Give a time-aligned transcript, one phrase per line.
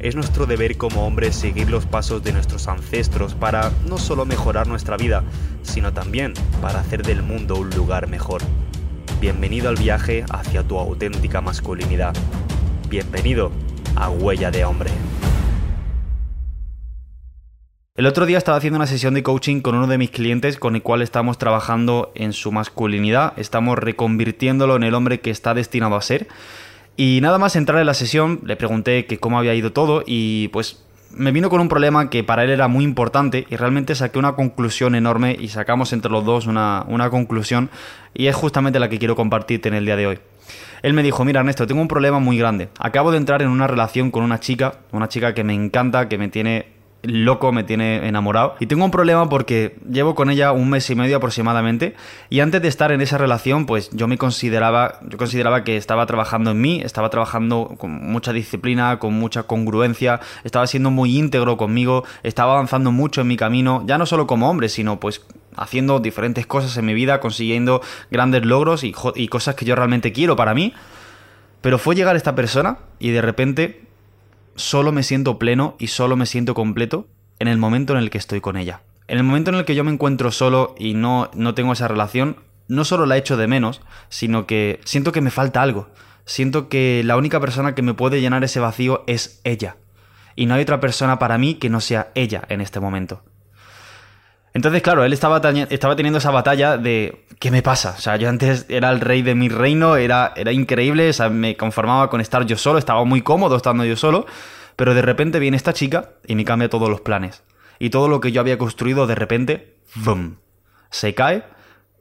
[0.00, 4.66] es nuestro deber como hombres seguir los pasos de nuestros ancestros para no solo mejorar
[4.66, 5.22] nuestra vida,
[5.62, 8.42] sino también para hacer del mundo un lugar mejor.
[9.20, 12.14] Bienvenido al viaje hacia tu auténtica masculinidad.
[12.88, 13.50] Bienvenido
[13.96, 14.90] a Huella de Hombre.
[17.96, 20.74] El otro día estaba haciendo una sesión de coaching con uno de mis clientes con
[20.74, 25.94] el cual estamos trabajando en su masculinidad, estamos reconvirtiéndolo en el hombre que está destinado
[25.94, 26.26] a ser.
[26.96, 30.48] Y nada más entrar en la sesión, le pregunté que cómo había ido todo y
[30.48, 34.18] pues me vino con un problema que para él era muy importante y realmente saqué
[34.18, 37.70] una conclusión enorme y sacamos entre los dos una, una conclusión
[38.14, 40.18] y es justamente la que quiero compartirte en el día de hoy.
[40.82, 42.68] Él me dijo, mira Ernesto, tengo un problema muy grande.
[42.78, 46.18] Acabo de entrar en una relación con una chica, una chica que me encanta, que
[46.18, 46.73] me tiene
[47.04, 48.54] loco, me tiene enamorado.
[48.60, 51.94] Y tengo un problema porque llevo con ella un mes y medio aproximadamente.
[52.30, 56.06] Y antes de estar en esa relación, pues yo me consideraba, yo consideraba que estaba
[56.06, 61.56] trabajando en mí, estaba trabajando con mucha disciplina, con mucha congruencia, estaba siendo muy íntegro
[61.56, 65.24] conmigo, estaba avanzando mucho en mi camino, ya no solo como hombre, sino pues
[65.56, 67.80] haciendo diferentes cosas en mi vida, consiguiendo
[68.10, 70.74] grandes logros y, y cosas que yo realmente quiero para mí.
[71.60, 73.83] Pero fue llegar esta persona y de repente
[74.56, 78.18] solo me siento pleno y solo me siento completo en el momento en el que
[78.18, 78.82] estoy con ella.
[79.08, 81.88] En el momento en el que yo me encuentro solo y no, no tengo esa
[81.88, 82.36] relación,
[82.68, 85.88] no solo la echo de menos, sino que siento que me falta algo.
[86.24, 89.76] Siento que la única persona que me puede llenar ese vacío es ella.
[90.36, 93.22] Y no hay otra persona para mí que no sea ella en este momento.
[94.54, 97.96] Entonces, claro, él estaba, estaba teniendo esa batalla de ¿qué me pasa?
[97.98, 101.56] O sea, yo antes era el rey de mi reino, era, increíble, o sea, me
[101.56, 104.26] conformaba con estar yo solo, estaba muy cómodo estando yo solo,
[104.76, 107.42] pero de repente viene esta chica y me cambia todos los planes.
[107.80, 110.36] Y todo lo que yo había construido de repente, ¡bum!
[110.90, 111.42] Se cae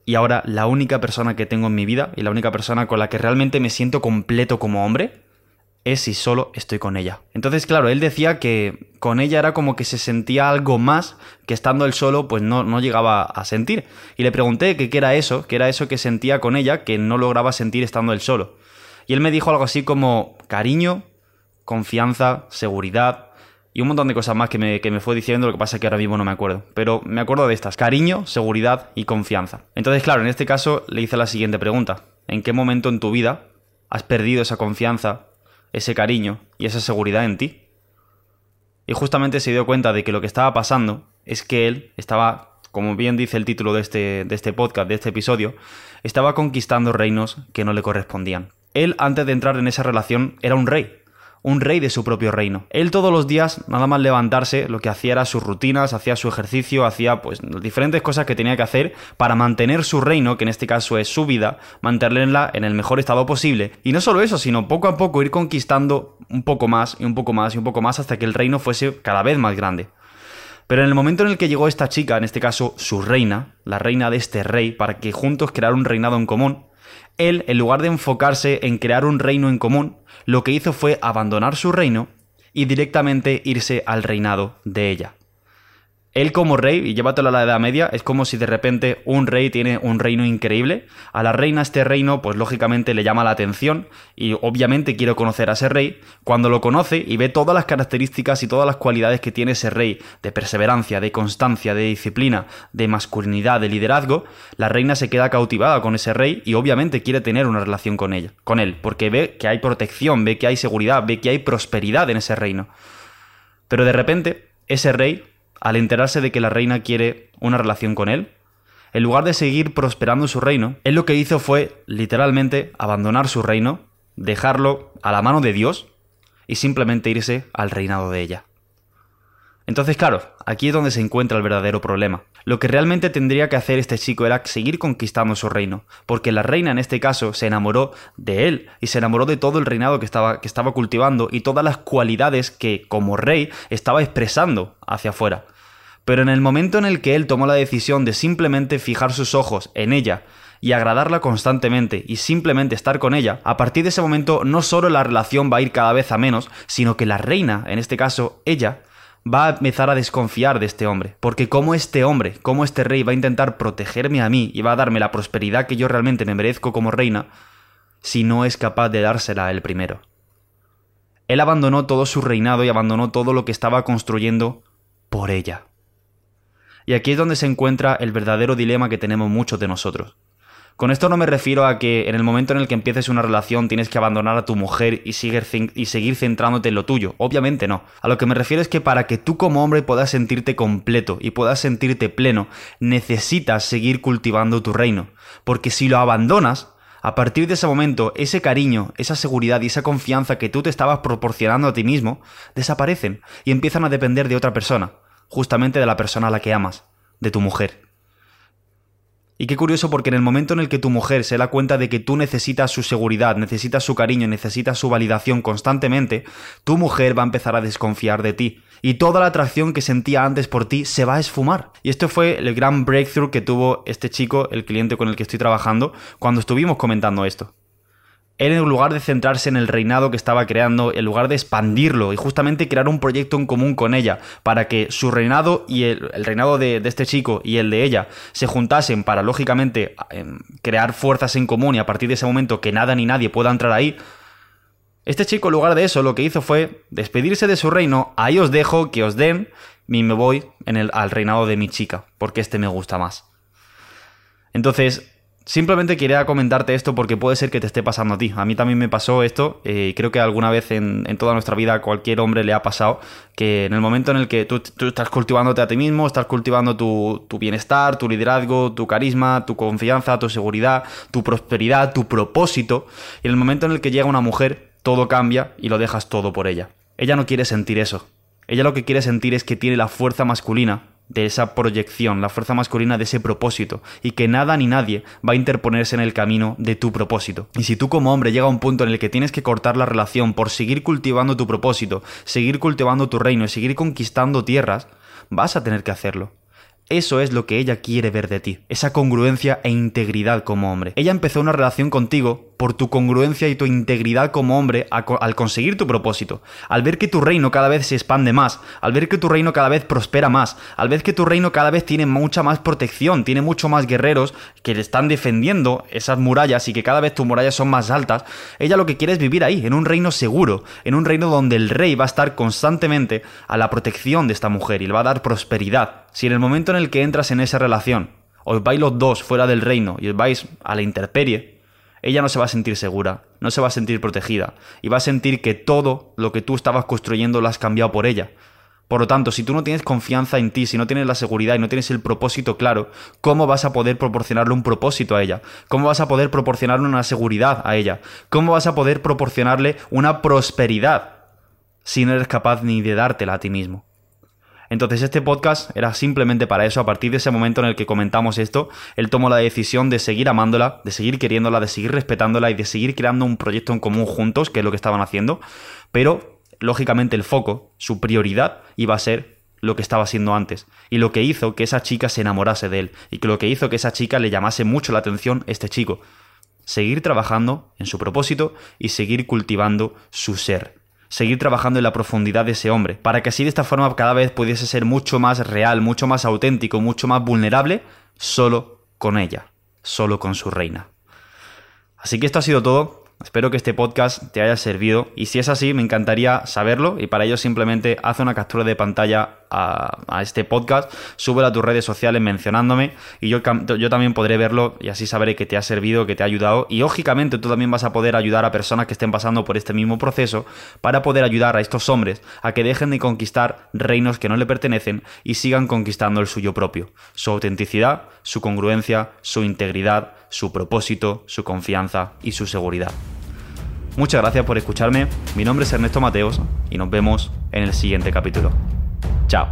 [0.05, 2.99] y ahora la única persona que tengo en mi vida y la única persona con
[2.99, 5.22] la que realmente me siento completo como hombre
[5.85, 7.21] es si solo estoy con ella.
[7.33, 11.53] Entonces, claro, él decía que con ella era como que se sentía algo más que
[11.53, 13.83] estando él solo, pues no, no llegaba a sentir.
[14.15, 17.17] Y le pregunté qué era eso, qué era eso que sentía con ella que no
[17.17, 18.55] lograba sentir estando él solo.
[19.07, 21.03] Y él me dijo algo así como cariño,
[21.65, 23.31] confianza, seguridad
[23.73, 25.77] y un montón de cosas más que me, que me fue diciendo, lo que pasa
[25.77, 26.63] es que ahora mismo no me acuerdo.
[26.73, 29.61] Pero me acuerdo de estas, cariño, seguridad y confianza.
[29.75, 32.05] Entonces, claro, en este caso le hice la siguiente pregunta.
[32.27, 33.47] ¿En qué momento en tu vida
[33.89, 35.27] has perdido esa confianza
[35.73, 37.63] ese cariño y esa seguridad en ti.
[38.87, 42.59] Y justamente se dio cuenta de que lo que estaba pasando es que él estaba,
[42.71, 45.55] como bien dice el título de este, de este podcast, de este episodio,
[46.03, 48.49] estaba conquistando reinos que no le correspondían.
[48.73, 51.02] Él, antes de entrar en esa relación, era un rey,
[51.43, 52.65] un rey de su propio reino.
[52.69, 56.29] Él todos los días, nada más levantarse, lo que hacía era sus rutinas, hacía su
[56.29, 60.49] ejercicio, hacía pues diferentes cosas que tenía que hacer para mantener su reino, que en
[60.49, 63.73] este caso es su vida, mantenerla en el mejor estado posible.
[63.83, 67.13] Y no solo eso, sino poco a poco ir conquistando un poco más y un
[67.13, 69.89] poco más y un poco más hasta que el reino fuese cada vez más grande.
[70.67, 73.55] Pero en el momento en el que llegó esta chica, en este caso su reina,
[73.65, 76.65] la reina de este rey, para que juntos crearan un reinado en común,
[77.17, 80.99] él, en lugar de enfocarse en crear un reino en común, lo que hizo fue
[81.01, 82.07] abandonar su reino
[82.53, 85.15] y directamente irse al reinado de ella.
[86.13, 89.25] Él como rey, y llévatelo a la Edad Media, es como si de repente un
[89.25, 90.85] rey tiene un reino increíble.
[91.11, 95.49] A la reina este reino, pues lógicamente le llama la atención y obviamente quiere conocer
[95.49, 95.99] a ese rey.
[96.23, 99.71] Cuando lo conoce y ve todas las características y todas las cualidades que tiene ese
[99.71, 104.25] rey, de perseverancia, de constancia, de disciplina, de masculinidad, de liderazgo,
[104.57, 108.13] la reina se queda cautivada con ese rey y obviamente quiere tener una relación con
[108.13, 111.39] ella, con él, porque ve que hay protección, ve que hay seguridad, ve que hay
[111.39, 112.67] prosperidad en ese reino.
[113.67, 115.23] Pero de repente, ese rey
[115.63, 118.33] al enterarse de que la reina quiere una relación con él,
[118.91, 123.41] en lugar de seguir prosperando su reino, él lo que hizo fue literalmente abandonar su
[123.41, 123.79] reino,
[124.17, 125.87] dejarlo a la mano de Dios
[126.47, 128.43] y simplemente irse al reinado de ella.
[129.65, 132.23] Entonces, claro, aquí es donde se encuentra el verdadero problema.
[132.43, 136.43] Lo que realmente tendría que hacer este chico era seguir conquistando su reino, porque la
[136.43, 139.99] reina en este caso se enamoró de él y se enamoró de todo el reinado
[139.99, 145.11] que estaba, que estaba cultivando y todas las cualidades que como rey estaba expresando hacia
[145.11, 145.45] afuera.
[146.05, 149.35] Pero en el momento en el que él tomó la decisión de simplemente fijar sus
[149.35, 150.23] ojos en ella
[150.59, 154.89] y agradarla constantemente y simplemente estar con ella, a partir de ese momento no solo
[154.89, 157.97] la relación va a ir cada vez a menos, sino que la reina, en este
[157.97, 158.81] caso ella,
[159.25, 161.15] va a empezar a desconfiar de este hombre.
[161.19, 164.73] Porque como este hombre, como este rey va a intentar protegerme a mí y va
[164.73, 167.27] a darme la prosperidad que yo realmente me merezco como reina,
[168.01, 170.01] si no es capaz de dársela él primero.
[171.27, 174.61] Él abandonó todo su reinado y abandonó todo lo que estaba construyendo
[175.09, 175.63] por ella.
[176.85, 180.15] Y aquí es donde se encuentra el verdadero dilema que tenemos muchos de nosotros.
[180.75, 183.21] Con esto no me refiero a que en el momento en el que empieces una
[183.21, 187.13] relación tienes que abandonar a tu mujer y, seguir centrándote en lo tuyo.
[187.19, 187.83] Obviamente no.
[188.01, 191.19] A lo que me refiero es que para que tú como hombre puedas sentirte completo
[191.21, 192.47] y puedas sentirte pleno,
[192.79, 195.09] necesitas seguir cultivando tu reino.
[195.43, 199.83] Porque si lo abandonas, a partir de ese momento, ese cariño, esa seguridad y esa
[199.83, 202.21] confianza que tú te estabas proporcionando a ti mismo,
[202.55, 204.93] desaparecen y empiezan a depender de otra persona,
[205.33, 206.83] justamente de la persona a la que amas,
[207.19, 207.81] de tu mujer.
[209.39, 211.79] Y qué curioso porque en el momento en el que tu mujer se da cuenta
[211.79, 216.23] de que tú necesitas su seguridad, necesitas su cariño, necesitas su validación constantemente,
[216.63, 218.61] tu mujer va a empezar a desconfiar de ti.
[218.83, 221.71] Y toda la atracción que sentía antes por ti se va a esfumar.
[221.81, 225.23] Y esto fue el gran breakthrough que tuvo este chico, el cliente con el que
[225.23, 227.55] estoy trabajando, cuando estuvimos comentando esto.
[228.39, 232.13] Él en lugar de centrarse en el reinado que estaba creando, en lugar de expandirlo
[232.13, 235.99] y justamente crear un proyecto en común con ella, para que su reinado y el,
[235.99, 241.35] reinado de, este chico y el de ella se juntasen para, lógicamente, em, crear fuerzas
[241.35, 243.97] en común y a partir de ese momento que nada ni nadie pueda entrar ahí,
[245.05, 248.39] este chico en lugar de eso lo que hizo fue despedirse de su reino, ahí
[248.39, 249.49] os dejo que os den
[249.87, 253.25] y me voy el, al reinado de mi chica, porque este me gusta más.
[254.53, 255.12] Entonces,
[255.45, 258.31] Simplemente quería comentarte esto porque puede ser que te esté pasando a ti.
[258.35, 261.55] A mí también me pasó esto eh, y creo que alguna vez en, toda nuestra
[261.55, 263.01] vida a cualquier hombre le ha pasado
[263.35, 266.77] que en el momento en el que tú, estás cultivándote a ti mismo, estás cultivando
[266.77, 272.87] tu, tu, bienestar, tu liderazgo, tu carisma, tu confianza, tu seguridad, tu prosperidad, tu propósito,
[273.21, 276.07] y en el momento en el que llega una mujer, todo cambia y lo dejas
[276.07, 276.69] todo por ella.
[276.97, 278.07] Ella no quiere sentir eso.
[278.47, 282.29] Ella lo que quiere sentir es que tiene la fuerza masculina de esa proyección, la
[282.29, 286.13] fuerza masculina de ese propósito, y que nada ni nadie va a interponerse en el
[286.13, 287.47] camino de tu propósito.
[287.57, 289.77] Y si tú como hombre llega a un punto en el que tienes que cortar
[289.77, 294.87] la relación por seguir cultivando tu propósito, seguir cultivando tu reino y seguir conquistando tierras,
[295.29, 296.31] vas a tener que hacerlo.
[296.89, 300.91] Eso es lo que ella quiere ver de ti, esa congruencia e integridad como hombre.
[300.97, 305.77] Ella empezó una relación contigo por tu congruencia y tu integridad como hombre al conseguir
[305.77, 309.17] tu propósito, al ver que tu reino cada vez se expande más, al ver que
[309.17, 312.43] tu reino cada vez prospera más, al ver que tu reino cada vez tiene mucha
[312.43, 316.99] más protección, tiene mucho más guerreros que le están defendiendo esas murallas y que cada
[316.99, 318.25] vez tus murallas son más altas,
[318.59, 321.55] ella lo que quiere es vivir ahí, en un reino seguro, en un reino donde
[321.55, 324.99] el rey va a estar constantemente a la protección de esta mujer y le va
[324.99, 326.02] a dar prosperidad.
[326.13, 328.11] Si en el momento en el que entras en esa relación,
[328.45, 331.61] os vais los dos fuera del reino y os vais a la interperie,
[332.03, 334.97] ella no se va a sentir segura, no se va a sentir protegida, y va
[334.97, 338.29] a sentir que todo lo que tú estabas construyendo lo has cambiado por ella.
[338.87, 341.55] Por lo tanto, si tú no tienes confianza en ti, si no tienes la seguridad
[341.55, 345.41] y no tienes el propósito claro, ¿cómo vas a poder proporcionarle un propósito a ella?
[345.67, 348.01] ¿Cómo vas a poder proporcionarle una seguridad a ella?
[348.29, 351.15] ¿Cómo vas a poder proporcionarle una prosperidad
[351.83, 353.85] si no eres capaz ni de dártela a ti mismo?
[354.73, 356.79] Entonces este podcast era simplemente para eso.
[356.79, 359.99] A partir de ese momento en el que comentamos esto, él tomó la decisión de
[359.99, 363.79] seguir amándola, de seguir queriéndola, de seguir respetándola y de seguir creando un proyecto en
[363.79, 365.39] común juntos, que es lo que estaban haciendo.
[365.91, 370.65] Pero, lógicamente, el foco, su prioridad, iba a ser lo que estaba haciendo antes.
[370.89, 372.91] Y lo que hizo que esa chica se enamorase de él.
[373.11, 376.01] Y que lo que hizo que esa chica le llamase mucho la atención este chico.
[376.65, 380.82] Seguir trabajando en su propósito y seguir cultivando su ser
[381.13, 384.13] seguir trabajando en la profundidad de ese hombre, para que así de esta forma cada
[384.13, 387.83] vez pudiese ser mucho más real, mucho más auténtico, mucho más vulnerable,
[388.17, 389.45] solo con ella,
[389.83, 390.87] solo con su reina.
[391.97, 393.03] Así que esto ha sido todo.
[393.23, 397.05] Espero que este podcast te haya servido y si es así me encantaría saberlo y
[397.05, 401.85] para ello simplemente haz una captura de pantalla a, este podcast, súbelo a tus redes
[401.85, 403.41] sociales mencionándome y yo,
[403.77, 406.65] yo también podré verlo y así sabré que te ha servido, que te ha ayudado
[406.69, 409.73] y lógicamente tú también vas a poder ayudar a personas que estén pasando por este
[409.73, 410.45] mismo proceso
[410.81, 414.45] para poder ayudar a estos hombres a que dejen de conquistar reinos que no le
[414.45, 421.23] pertenecen y sigan conquistando el suyo propio, su autenticidad, su congruencia, su integridad, su propósito,
[421.27, 422.91] su confianza y su seguridad.
[423.95, 426.41] Muchas gracias por escucharme, mi nombre es Ernesto Mateos
[426.71, 428.51] y nos vemos en el siguiente capítulo.
[429.27, 429.47] 加。